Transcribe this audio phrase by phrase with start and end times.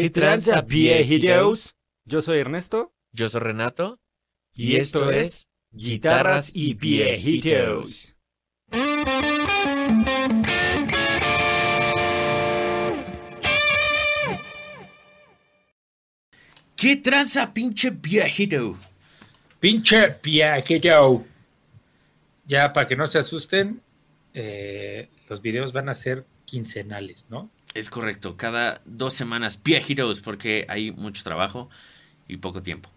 [0.00, 1.76] ¿Qué tranza, viejitos?
[2.06, 2.94] Yo soy Ernesto.
[3.12, 4.00] Yo soy Renato.
[4.54, 8.14] Y esto es Guitarras y Viejitos.
[16.76, 18.78] ¿Qué tranza, pinche viejito?
[19.60, 21.26] Pinche viejito.
[22.46, 23.82] Ya, para que no se asusten,
[24.32, 27.50] eh, los videos van a ser quincenales, ¿no?
[27.74, 31.70] Es correcto, cada dos semanas, viejitos, porque hay mucho trabajo
[32.26, 32.90] y poco tiempo.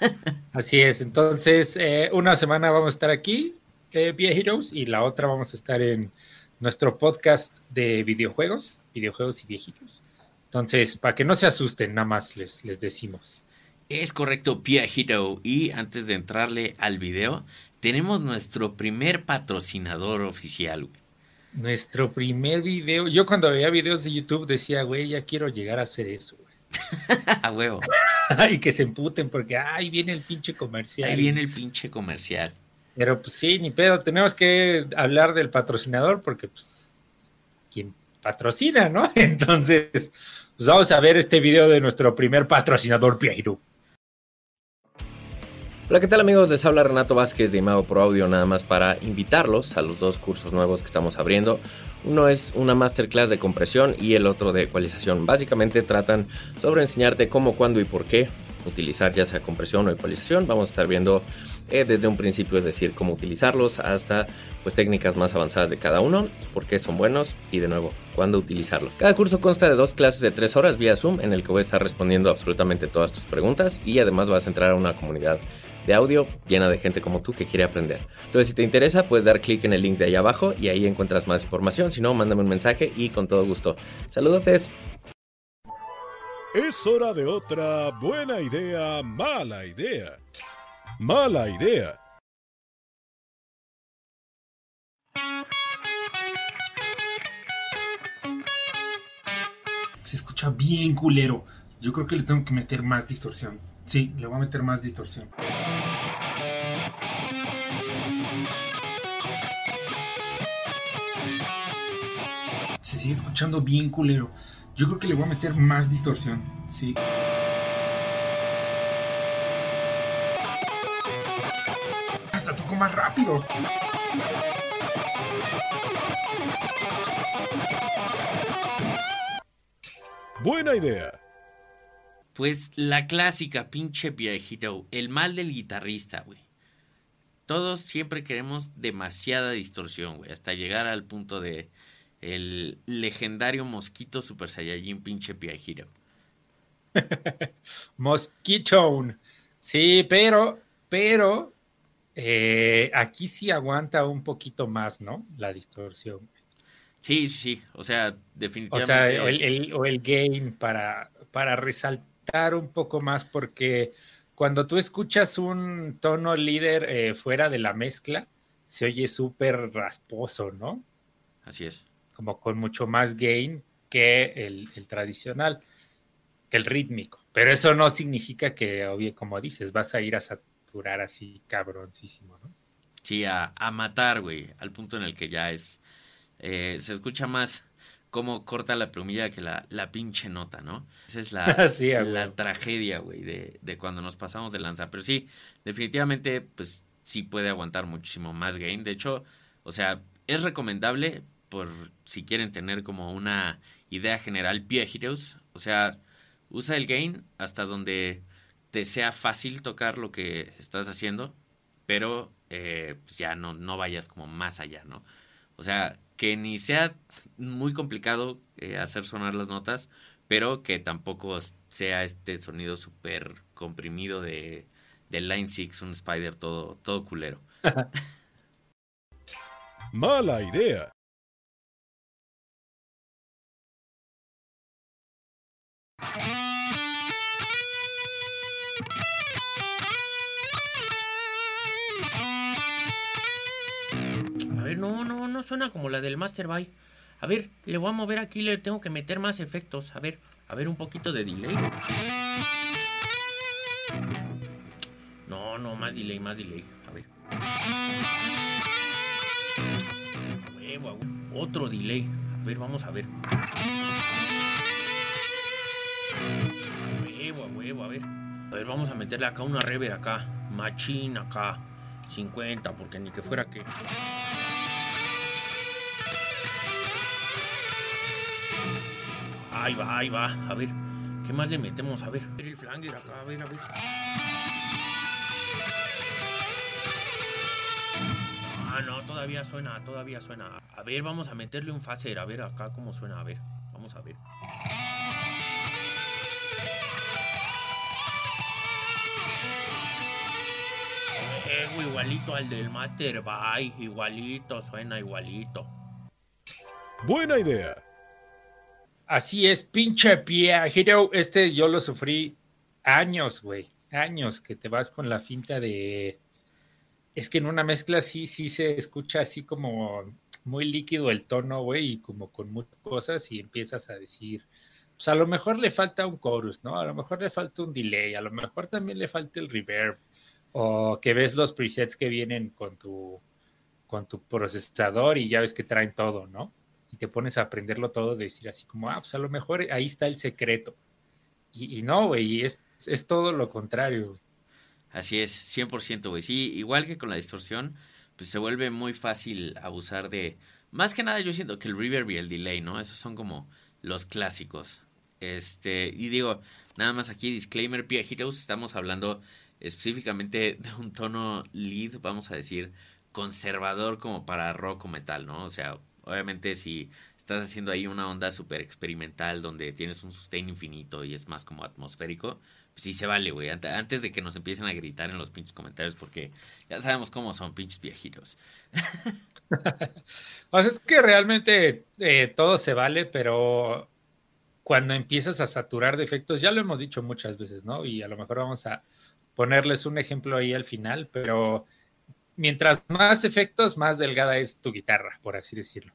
[0.52, 3.56] Así es, entonces eh, una semana vamos a estar aquí,
[3.92, 6.10] eh, viejitos, y la otra vamos a estar en
[6.60, 10.02] nuestro podcast de videojuegos, videojuegos y viejitos.
[10.46, 13.44] Entonces, para que no se asusten, nada más les, les decimos.
[13.90, 15.40] Es correcto, viejito.
[15.42, 17.44] Y antes de entrarle al video,
[17.80, 21.05] tenemos nuestro primer patrocinador oficial, güey.
[21.56, 23.08] Nuestro primer video.
[23.08, 26.54] Yo cuando veía videos de YouTube decía, güey, ya quiero llegar a hacer eso, güey.
[27.42, 27.80] a huevo.
[28.50, 31.10] y que se emputen porque ahí viene el pinche comercial.
[31.10, 32.52] Ahí viene el pinche comercial.
[32.94, 34.00] Pero pues sí, ni pedo.
[34.00, 36.90] Tenemos que hablar del patrocinador porque, pues,
[37.72, 39.10] quien patrocina, ¿no?
[39.14, 40.12] Entonces,
[40.56, 43.58] pues vamos a ver este video de nuestro primer patrocinador, Piero.
[45.88, 46.48] Hola, ¿qué tal amigos?
[46.48, 50.18] Les habla Renato Vázquez de Imago Pro Audio, nada más para invitarlos a los dos
[50.18, 51.60] cursos nuevos que estamos abriendo.
[52.04, 55.26] Uno es una masterclass de compresión y el otro de ecualización.
[55.26, 56.26] Básicamente tratan
[56.60, 58.28] sobre enseñarte cómo, cuándo y por qué
[58.66, 60.48] utilizar ya sea compresión o ecualización.
[60.48, 61.22] Vamos a estar viendo
[61.70, 64.26] eh, desde un principio, es decir, cómo utilizarlos hasta
[64.64, 68.38] pues técnicas más avanzadas de cada uno, por qué son buenos y de nuevo, cuándo
[68.38, 68.92] utilizarlos.
[68.98, 71.60] Cada curso consta de dos clases de tres horas vía Zoom en el que voy
[71.60, 75.38] a estar respondiendo absolutamente todas tus preguntas y además vas a entrar a una comunidad
[75.86, 78.00] de audio llena de gente como tú que quiere aprender.
[78.26, 80.86] Entonces, si te interesa, puedes dar clic en el link de ahí abajo y ahí
[80.86, 81.90] encuentras más información.
[81.90, 83.76] Si no, mándame un mensaje y con todo gusto.
[84.10, 84.68] Saludotes.
[86.54, 90.18] Es hora de otra buena idea, mala idea.
[90.98, 92.00] Mala idea.
[100.02, 101.44] Se escucha bien culero.
[101.80, 103.60] Yo creo que le tengo que meter más distorsión.
[103.86, 105.28] Sí, le voy a meter más distorsión.
[112.80, 114.30] Se sigue escuchando bien culero.
[114.74, 116.42] Yo creo que le voy a meter más distorsión.
[116.70, 116.94] Sí.
[122.32, 123.40] Hasta toco más rápido.
[130.42, 131.25] Buena idea.
[132.36, 136.38] Pues la clásica, pinche viejito, el mal del guitarrista, güey.
[137.46, 141.70] Todos siempre queremos demasiada distorsión, güey, hasta llegar al punto de
[142.20, 145.88] el legendario mosquito Super Saiyajin pinche viejito.
[147.98, 149.06] Mosquito.
[149.60, 151.54] Sí, pero, pero,
[152.14, 155.26] eh, aquí sí aguanta un poquito más, ¿no?
[155.36, 156.28] La distorsión.
[157.00, 158.16] Sí, sí, o sea,
[158.68, 158.80] O definitivamente.
[158.80, 162.06] sea, o el, el- o el gain para, para resaltar
[162.54, 163.92] un poco más, porque
[164.34, 168.28] cuando tú escuchas un tono líder eh, fuera de la mezcla,
[168.66, 170.82] se oye súper rasposo, ¿no?
[171.44, 171.84] Así es.
[172.12, 175.60] Como con mucho más gain que el, el tradicional,
[176.50, 177.20] que el rítmico.
[177.32, 182.38] Pero eso no significa que, obvio, como dices, vas a ir a saturar así cabroncísimo,
[182.42, 182.52] ¿no?
[183.02, 185.80] Sí, a, a matar, güey, al punto en el que ya es...
[186.38, 187.64] eh, se escucha más
[188.16, 190.86] cómo corta la plumilla que la, la pinche nota, ¿no?
[191.08, 192.34] Esa es la, Sí, a la huevo.
[192.34, 194.90] tragedia, güey, de, de cuando nos pasamos de lanza.
[194.90, 195.28] Pero sí,
[195.64, 198.84] definitivamente, pues sí puede aguantar muchísimo más gain.
[198.84, 199.24] De hecho,
[199.62, 203.60] o sea, es recomendable por si quieren tener como una
[203.90, 205.38] idea general viejitos.
[205.52, 206.00] O sea,
[206.48, 208.24] usa el gain hasta donde
[208.70, 211.34] te sea fácil tocar lo que estás haciendo,
[211.86, 215.04] pero eh, pues ya no, no vayas como más allá, ¿no?
[215.56, 216.96] O sea, que ni sea
[217.36, 219.90] muy complicado eh, hacer sonar las notas,
[220.28, 221.38] pero que tampoco
[221.68, 224.66] sea este sonido súper comprimido de,
[225.08, 227.40] de Line 6, un Spider todo, todo culero.
[229.92, 230.95] Mala idea.
[244.66, 246.68] Ver, no, no, no suena como la del Master By.
[247.20, 249.94] A ver, le voy a mover aquí, le tengo que meter más efectos.
[249.94, 250.18] A ver,
[250.48, 251.56] a ver, un poquito de delay.
[255.28, 256.64] No, no, más delay, más delay.
[256.88, 257.04] A ver.
[260.56, 260.98] Huevo.
[261.32, 262.08] Otro delay.
[262.42, 263.06] A ver, vamos a ver.
[267.04, 268.02] huevo, huevo, a ver.
[268.02, 270.26] A ver, vamos a meterle acá una rever acá.
[270.50, 271.58] Machín acá.
[272.08, 273.62] 50, porque ni que fuera que.
[279.66, 280.26] Ahí va, ahí va.
[280.48, 280.68] A ver,
[281.26, 282.00] ¿qué más le metemos?
[282.04, 283.58] A ver, a ver el flanger acá, a ver, a ver.
[288.70, 290.62] Ah, no, todavía suena, todavía suena.
[290.76, 293.38] A ver, vamos a meterle un phaser, a ver acá cómo suena, a ver.
[293.72, 294.14] Vamos a ver.
[301.48, 305.66] Eh, igualito al del Master Bye, igualito, suena igualito.
[307.02, 307.82] Buena idea.
[309.06, 311.10] Así es, pinche pie, Hero.
[311.12, 312.36] Este yo lo sufrí
[312.82, 313.70] años, güey.
[313.92, 316.18] Años que te vas con la finta de.
[317.14, 320.02] Es que en una mezcla sí, sí se escucha así como
[320.44, 324.44] muy líquido el tono, güey, y como con muchas cosas, y empiezas a decir,
[324.96, 326.78] pues a lo mejor le falta un chorus, ¿no?
[326.78, 329.98] A lo mejor le falta un delay, a lo mejor también le falta el reverb,
[330.52, 333.20] o que ves los presets que vienen con tu,
[333.86, 336.52] con tu procesador y ya ves que traen todo, ¿no?
[336.96, 339.66] Y te pones a aprenderlo todo, de decir así como, ah, pues a lo mejor
[339.70, 340.74] ahí está el secreto.
[341.52, 344.18] Y, no, güey, es, es todo lo contrario.
[344.90, 346.22] Así es, 100%, güey.
[346.22, 347.76] Sí, igual que con la distorsión,
[348.16, 350.38] pues se vuelve muy fácil abusar de...
[350.70, 352.80] Más que nada yo siento que el reverb y el delay, ¿no?
[352.80, 353.46] Esos son como
[353.82, 354.80] los clásicos.
[355.20, 356.40] Este, y digo,
[356.78, 359.20] nada más aquí, disclaimer, Pia Heroes, estamos hablando
[359.60, 362.72] específicamente de un tono lead, vamos a decir,
[363.12, 365.44] conservador como para rock o metal, ¿no?
[365.44, 370.48] O sea, obviamente si estás haciendo ahí una onda súper experimental donde tienes un sustain
[370.48, 372.40] infinito y es más como atmosférico,
[372.72, 373.50] pues sí se vale, güey.
[373.50, 376.30] Antes de que nos empiecen a gritar en los pinches comentarios, porque
[376.70, 378.38] ya sabemos cómo son pinches viejitos.
[380.50, 383.88] o sea, es que realmente eh, todo se vale, pero
[384.62, 387.84] cuando empiezas a saturar de efectos, ya lo hemos dicho muchas veces, ¿no?
[387.84, 388.84] Y a lo mejor vamos a
[389.34, 391.66] ponerles un ejemplo ahí al final, pero
[392.36, 395.92] mientras más efectos, más delgada es tu guitarra, por así decirlo.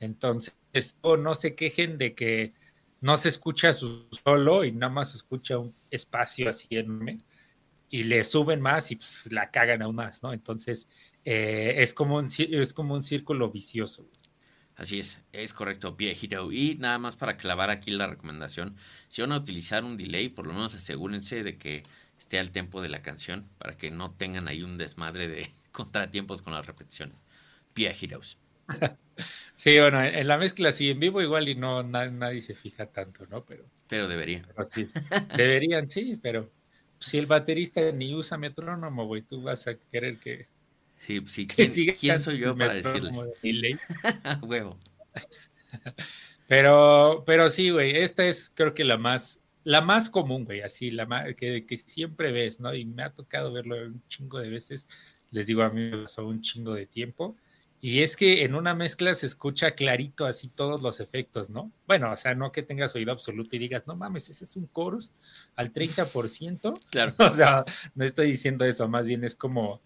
[0.00, 0.54] Entonces,
[1.00, 2.52] o no se quejen de que
[3.00, 7.20] no se escucha su solo y nada más se escucha un espacio así enorme
[7.90, 10.32] y le suben más y pues, la cagan aún más, ¿no?
[10.32, 10.88] Entonces,
[11.24, 14.08] eh, es, como un, es como un círculo vicioso.
[14.76, 16.50] Así es, es correcto, viejito.
[16.50, 18.76] Y nada más para clavar aquí la recomendación,
[19.08, 21.84] si van a utilizar un delay, por lo menos asegúrense de que
[22.18, 26.42] esté al tempo de la canción para que no tengan ahí un desmadre de contratiempos
[26.42, 27.16] con las repeticiones.
[27.72, 28.38] Pia Heroes.
[29.54, 33.24] Sí, bueno, en la mezcla sí, en vivo igual y no nadie se fija tanto,
[33.26, 33.44] ¿no?
[33.44, 34.42] Pero, pero debería.
[34.48, 34.90] Pero sí,
[35.36, 36.50] deberían, sí, pero
[36.98, 40.48] si el baterista ni usa metrónomo, güey, tú vas a querer que.
[40.98, 43.78] Sí, sí, ¿quién, ¿quién soy yo para decirles?
[44.42, 44.78] Huevo.
[46.46, 50.90] Pero, pero sí, güey, esta es creo que la más la más común, güey, así,
[50.90, 52.74] la más, que, que, siempre ves, ¿no?
[52.74, 54.86] Y me ha tocado verlo un chingo de veces,
[55.30, 57.36] les digo a mí me pasó un chingo de tiempo,
[57.84, 61.70] y es que en una mezcla se escucha clarito así todos los efectos, ¿no?
[61.86, 64.70] Bueno, o sea, no que tengas oído absoluto y digas, no mames, ese es un
[64.72, 65.12] chorus
[65.54, 66.72] al 30%.
[66.88, 67.14] Claro.
[67.18, 67.62] O sea,
[67.94, 69.82] no estoy diciendo eso, más bien es como,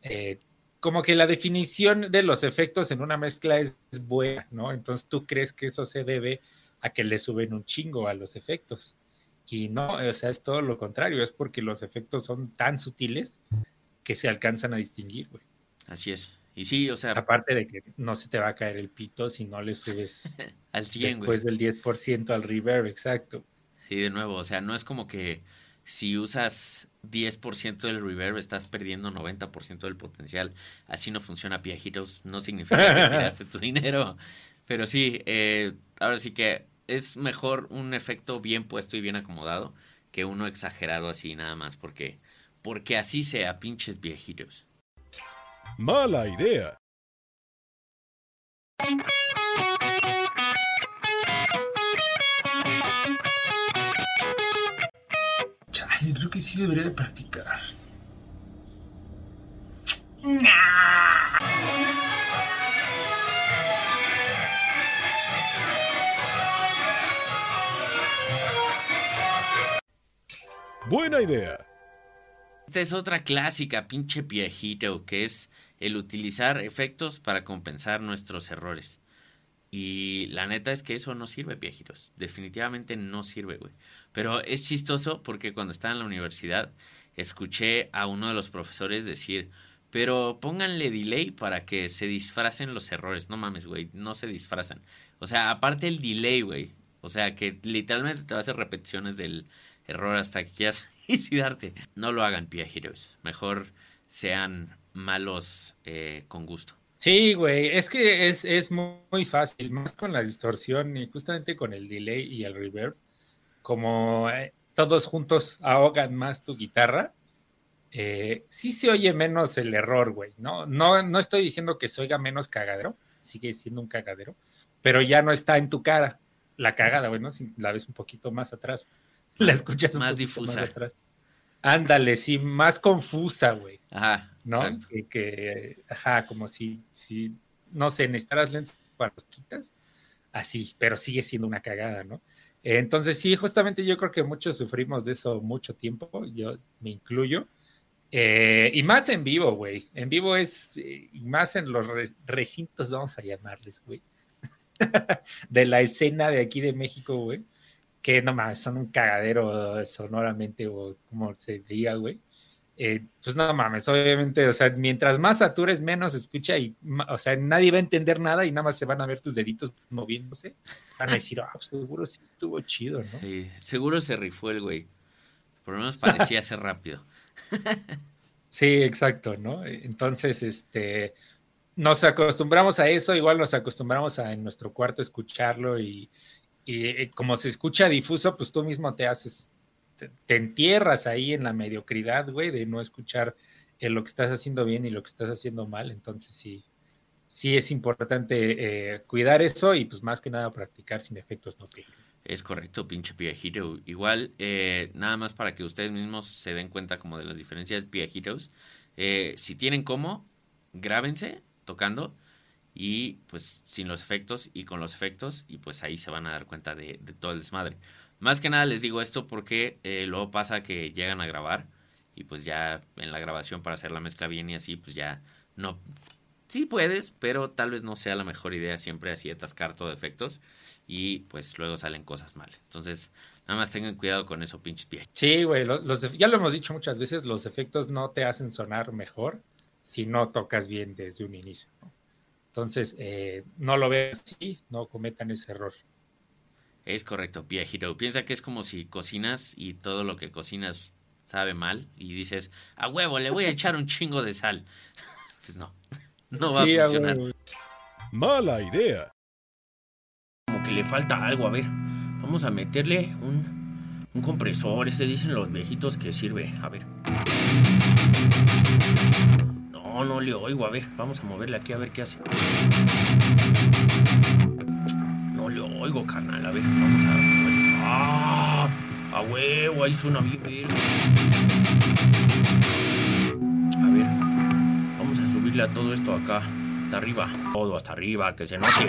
[0.00, 0.40] eh,
[0.80, 4.72] como que la definición de los efectos en una mezcla es buena, ¿no?
[4.72, 6.40] Entonces tú crees que eso se debe
[6.80, 8.96] a que le suben un chingo a los efectos.
[9.46, 13.42] Y no, o sea, es todo lo contrario, es porque los efectos son tan sutiles
[14.04, 15.42] que se alcanzan a distinguir, güey.
[15.86, 16.32] Así es.
[16.54, 17.12] Y sí, o sea.
[17.12, 20.22] Aparte de que no se te va a caer el pito si no le subes
[20.72, 23.44] al 100, después del 10% al reverb, exacto.
[23.88, 25.42] Sí, de nuevo, o sea, no es como que
[25.84, 30.52] si usas 10% del reverb estás perdiendo 90% del potencial.
[30.86, 34.16] Así no funciona Piajitos, no significa que tiraste tu dinero.
[34.68, 39.74] Pero sí, eh, ahora sí que es mejor un efecto bien puesto y bien acomodado
[40.12, 42.20] que uno exagerado así nada más, porque,
[42.60, 44.66] porque así sea, pinches viejitos.
[45.78, 46.76] Mala idea.
[55.70, 57.58] Chale, creo que sí debería de practicar.
[70.88, 71.66] Buena idea.
[72.66, 78.98] Esta es otra clásica, pinche viejito, que es el utilizar efectos para compensar nuestros errores.
[79.70, 82.14] Y la neta es que eso no sirve, viejitos.
[82.16, 83.72] Definitivamente no sirve, güey.
[84.12, 86.72] Pero es chistoso porque cuando estaba en la universidad
[87.16, 89.50] escuché a uno de los profesores decir,
[89.90, 93.28] pero pónganle delay para que se disfracen los errores.
[93.28, 94.80] No mames, güey, no se disfrazan.
[95.18, 96.72] O sea, aparte el delay, güey.
[97.02, 99.46] O sea, que literalmente te va a hacer repeticiones del
[99.88, 101.74] error hasta que quieras suicidarte.
[101.96, 103.16] No lo hagan, Pia Heroes.
[103.22, 103.72] Mejor
[104.06, 106.74] sean malos eh, con gusto.
[106.98, 111.72] Sí, güey, es que es, es muy fácil, más con la distorsión y justamente con
[111.72, 112.96] el delay y el reverb,
[113.62, 117.14] como eh, todos juntos ahogan más tu guitarra,
[117.92, 120.66] eh, sí se oye menos el error, güey, ¿no?
[120.66, 121.00] ¿no?
[121.02, 124.34] No estoy diciendo que se oiga menos cagadero, sigue siendo un cagadero,
[124.82, 126.18] pero ya no está en tu cara
[126.56, 127.30] la cagada, güey, ¿no?
[127.30, 128.88] Si la ves un poquito más atrás,
[129.46, 130.60] la escuchas Más difusa.
[130.60, 130.92] Más atrás.
[131.62, 133.80] Ándale, sí, más confusa, güey.
[133.90, 134.32] Ajá.
[134.44, 134.62] ¿no?
[134.88, 137.32] Que, que, ajá, como si, si,
[137.72, 139.74] no sé, necesitaras lentes para los quitas,
[140.32, 142.22] así, pero sigue siendo una cagada, ¿no?
[142.62, 147.46] Entonces, sí, justamente yo creo que muchos sufrimos de eso mucho tiempo, yo me incluyo.
[148.10, 149.88] Eh, y más en vivo, güey.
[149.94, 154.02] En vivo es, eh, y más en los re- recintos, vamos a llamarles, güey.
[155.50, 157.42] de la escena de aquí de México, güey.
[158.02, 162.20] Que no más, son un cagadero sonoramente, o como se diga, güey.
[162.80, 166.76] Eh, pues no mames, obviamente, o sea, mientras más satures, menos escucha y,
[167.08, 169.34] o sea, nadie va a entender nada y nada más se van a ver tus
[169.34, 170.54] deditos moviéndose.
[170.96, 173.18] Van a decir, ah, seguro sí estuvo chido, ¿no?
[173.20, 174.86] Sí, seguro se rifó el güey.
[175.64, 177.04] Por lo menos parecía ser rápido.
[178.50, 179.64] Sí, exacto, ¿no?
[179.64, 181.14] Entonces, este,
[181.76, 186.10] nos acostumbramos a eso, igual nos acostumbramos a en nuestro cuarto escucharlo y,
[186.68, 189.54] y, eh, como se escucha difuso, pues tú mismo te haces,
[189.96, 193.34] te, entierras ahí en la mediocridad, güey, de no escuchar
[193.78, 195.90] eh, lo que estás haciendo bien y lo que estás haciendo mal.
[195.90, 196.66] Entonces, sí,
[197.26, 201.70] sí es importante eh, cuidar eso y pues más que nada practicar sin efectos no
[201.70, 201.90] peguen.
[202.22, 203.32] Es correcto, pinche Pia.
[203.86, 207.84] Igual, eh, nada más para que ustedes mismos se den cuenta como de las diferencias
[207.84, 208.50] Pia Heroes.
[209.36, 210.28] Si tienen cómo,
[210.74, 212.14] grábense tocando
[212.80, 216.30] y pues sin los efectos y con los efectos y pues ahí se van a
[216.30, 217.76] dar cuenta de, todo el desmadre.
[218.20, 221.66] Más que nada les digo esto porque eh, luego pasa que llegan a grabar
[222.14, 225.20] y pues ya en la grabación para hacer la mezcla bien y así pues ya
[225.56, 225.80] no...
[226.46, 230.40] Sí puedes, pero tal vez no sea la mejor idea siempre así atascar todo efectos
[230.86, 232.48] y pues luego salen cosas mal.
[232.62, 233.10] Entonces,
[233.48, 235.08] nada más tengan cuidado con eso, pinches pies.
[235.12, 238.52] Sí, güey, lo- los, ya lo hemos dicho muchas veces, los efectos no te hacen
[238.52, 239.42] sonar mejor
[239.82, 241.68] si no tocas bien desde un inicio.
[241.82, 241.97] ¿no?
[242.48, 245.72] Entonces, eh, no lo veas así, no cometan ese error.
[246.84, 247.96] Es correcto, Pia Hero.
[247.96, 252.50] Piensa que es como si cocinas y todo lo que cocinas sabe mal y dices,
[252.76, 254.64] a huevo, le voy a echar un chingo de sal.
[255.44, 255.74] pues no,
[256.30, 257.16] no va Sí, a funcionar.
[257.16, 257.32] güey,
[258.12, 259.12] Mala idea.
[260.46, 261.64] Como que le falta algo, a ver.
[261.64, 266.52] Vamos a meterle un, un compresor, ese dicen los viejitos que sirve.
[266.62, 266.86] A ver.
[269.98, 270.84] No, no le oigo, a ver.
[270.96, 272.18] Vamos a moverle aquí a ver qué hace.
[275.34, 276.46] No le oigo, carnal.
[276.46, 277.74] A ver, vamos a mover.
[277.82, 278.68] ¡Ah!
[279.12, 280.74] A huevo, ahí suena bien, verga.
[283.76, 284.06] A ver,
[284.98, 286.44] vamos a subirle a todo esto acá.
[286.84, 287.28] Hasta arriba.
[287.52, 288.86] Todo hasta arriba, que se note.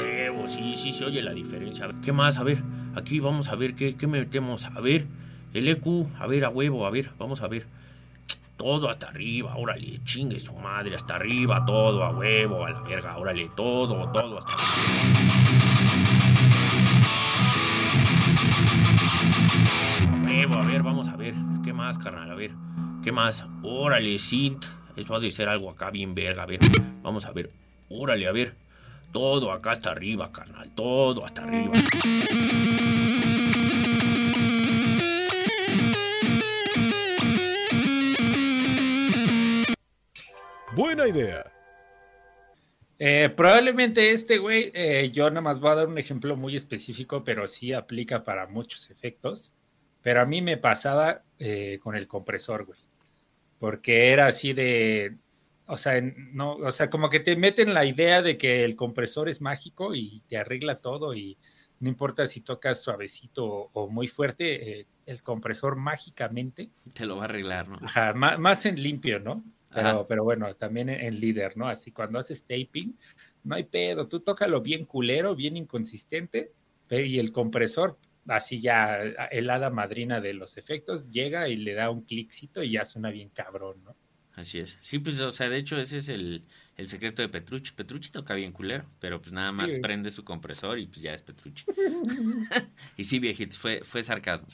[0.00, 1.88] Huevo, sí, sí se oye la diferencia.
[2.02, 2.38] ¿Qué más?
[2.38, 2.64] A ver,
[2.96, 4.64] aquí vamos a ver qué, qué metemos.
[4.64, 5.06] A ver,
[5.54, 7.64] el EQ, a ver, a huevo, a ver, vamos a ver.
[8.56, 13.16] Todo hasta arriba, órale, chingue su madre, hasta arriba, todo a huevo, a la verga,
[13.16, 14.64] órale, todo, todo hasta arriba.
[20.10, 21.34] A huevo, a ver, vamos a ver,
[21.64, 22.30] ¿qué más, carnal?
[22.30, 22.50] A ver,
[23.04, 23.46] ¿qué más?
[23.62, 26.58] Órale, synth, eso ha de ser algo acá bien verga, a ver,
[27.02, 27.50] vamos a ver,
[27.88, 28.54] órale, a ver,
[29.12, 31.72] todo acá hasta arriba, carnal, todo hasta arriba.
[40.76, 41.44] Buena idea.
[42.98, 47.24] Eh, probablemente este, güey, eh, yo nada más voy a dar un ejemplo muy específico,
[47.24, 49.52] pero sí aplica para muchos efectos.
[50.02, 52.78] Pero a mí me pasaba eh, con el compresor, güey.
[53.58, 55.16] Porque era así de,
[55.66, 59.28] o sea, no, o sea, como que te meten la idea de que el compresor
[59.28, 61.38] es mágico y te arregla todo y
[61.80, 67.16] no importa si tocas suavecito o, o muy fuerte, eh, el compresor mágicamente, Te lo
[67.16, 67.78] va a arreglar, ¿no?
[67.82, 69.44] ajá, má- más, en limpio, ¿no?
[69.74, 71.68] Pero, pero bueno, también en, líder, ¿no?
[71.68, 72.96] Así cuando haces taping,
[73.42, 76.52] no hay pedo, tú tócalo bien culero, bien inconsistente,
[76.90, 81.90] y el compresor, así ya el hada madrina de los efectos, llega y le da
[81.90, 83.96] un cliccito y ya suena bien cabrón, ¿no?
[84.36, 84.76] Así es.
[84.80, 86.42] Sí, pues, o sea, de hecho, ese es el,
[86.76, 87.72] el secreto de Petrucci.
[87.72, 89.78] Petrucci toca bien culero, pero pues nada más Sí.
[89.78, 91.64] prende su compresor y pues ya es Petrucci.
[92.96, 94.48] y sí, viejitos, fue, fue sarcasmo.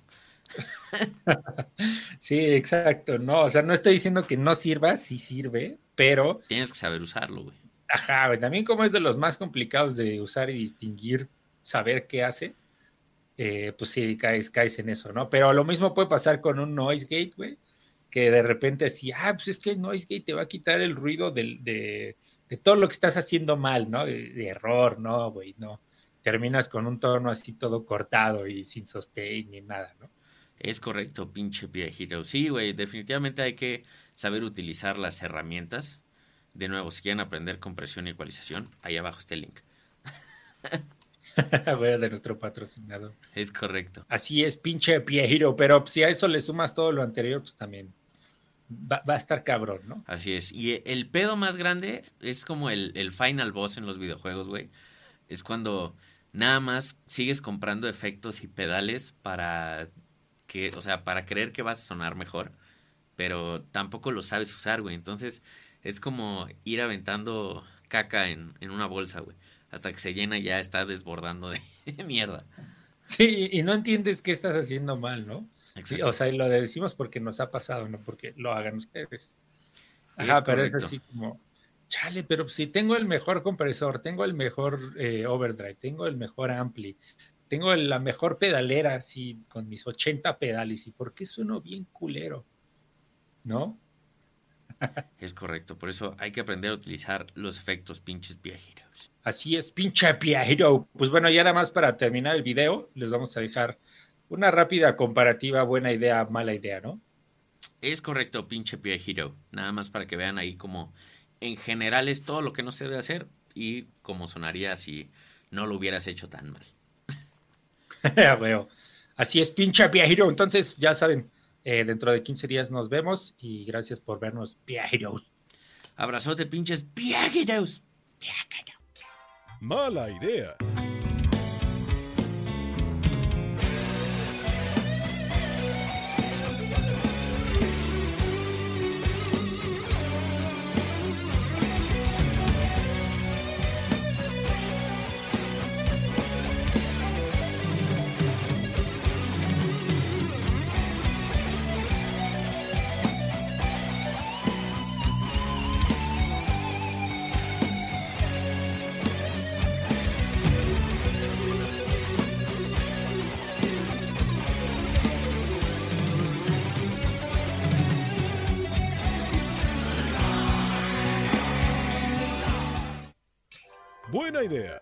[2.18, 6.72] Sí, exacto, no, o sea, no estoy diciendo que no sirva, sí sirve, pero, Tienes
[6.72, 7.56] que saber usarlo, güey.
[7.88, 11.30] ajá, güey, también como es de los más complicados de usar y distinguir
[11.62, 12.56] saber qué hace,
[13.36, 15.30] eh, pues sí, caes, caes en eso, ¿no?
[15.30, 17.58] Pero lo mismo puede pasar con un noise gate, güey,
[18.10, 20.80] que de repente sí, ah, pues es que el noise gate te va a quitar
[20.80, 22.16] el ruido del, de,
[22.48, 24.04] de todo lo que estás haciendo mal, ¿no?
[24.06, 25.54] De, de error, ¿no, güey?
[25.58, 25.82] No.
[26.22, 30.10] Terminas con un tono así todo cortado y sin sostén ni nada, ¿no?
[30.60, 32.22] Es correcto, pinche viejito.
[32.22, 36.02] Sí, güey, definitivamente hay que saber utilizar las herramientas.
[36.52, 39.60] De nuevo, si quieren aprender compresión y ecualización, ahí abajo está el link.
[41.78, 43.14] Güey, de nuestro patrocinador.
[43.34, 44.04] Es correcto.
[44.08, 47.54] Así es, pinche pie hero, pero si a eso le sumas todo lo anterior, pues
[47.54, 47.94] también
[48.70, 50.04] va, va a estar cabrón, ¿no?
[50.06, 50.50] Así es.
[50.50, 54.70] Y el pedo más grande es como el, el final boss en los videojuegos, güey.
[55.28, 55.96] Es cuando
[56.32, 59.88] nada más sigues comprando efectos y pedales para
[60.50, 62.50] que, o sea, para creer que vas a sonar mejor,
[63.14, 64.96] pero tampoco lo sabes usar, güey.
[64.96, 65.44] Entonces
[65.82, 69.36] es como ir aventando caca en, en una bolsa, güey.
[69.70, 71.60] Hasta que se llena y ya está desbordando de
[72.04, 72.44] mierda.
[73.04, 75.48] Sí, y no entiendes qué estás haciendo mal, ¿no?
[75.84, 79.30] Sí, o sea, y lo decimos porque nos ha pasado, no porque lo hagan ustedes.
[80.16, 81.40] Ajá, Es pero es así como,
[81.88, 86.50] chale, pero si tengo el mejor compresor, tengo el mejor eh, overdrive, tengo el mejor
[86.50, 86.98] ampli,
[87.50, 92.46] tengo la mejor pedalera así con mis 80 pedales, ¿y por qué sueno bien culero?
[93.42, 93.76] ¿No?
[95.18, 95.76] Es correcto.
[95.76, 99.10] Por eso hay que aprender a utilizar los efectos pinches viejitos.
[99.24, 100.88] Así es, pinche Piajero.
[100.96, 103.78] Pues bueno, y ahora más para terminar el video, les vamos a dejar
[104.28, 107.00] una rápida comparativa, buena idea, mala idea, ¿no?
[107.80, 109.34] Es correcto, pinche viejito.
[109.50, 110.94] Nada más para que vean ahí como
[111.40, 115.10] en general es todo lo que no se debe hacer y cómo sonaría si
[115.50, 116.64] no lo hubieras hecho tan mal.
[119.16, 120.28] Así es, pinche Piajero.
[120.28, 121.30] Entonces, ya saben,
[121.64, 125.30] eh, dentro de 15 días nos vemos y gracias por vernos, Piajeros.
[125.96, 127.82] Abrazote, pinches viejitos.
[129.60, 130.56] Mala idea.
[174.30, 174.79] Buena idea.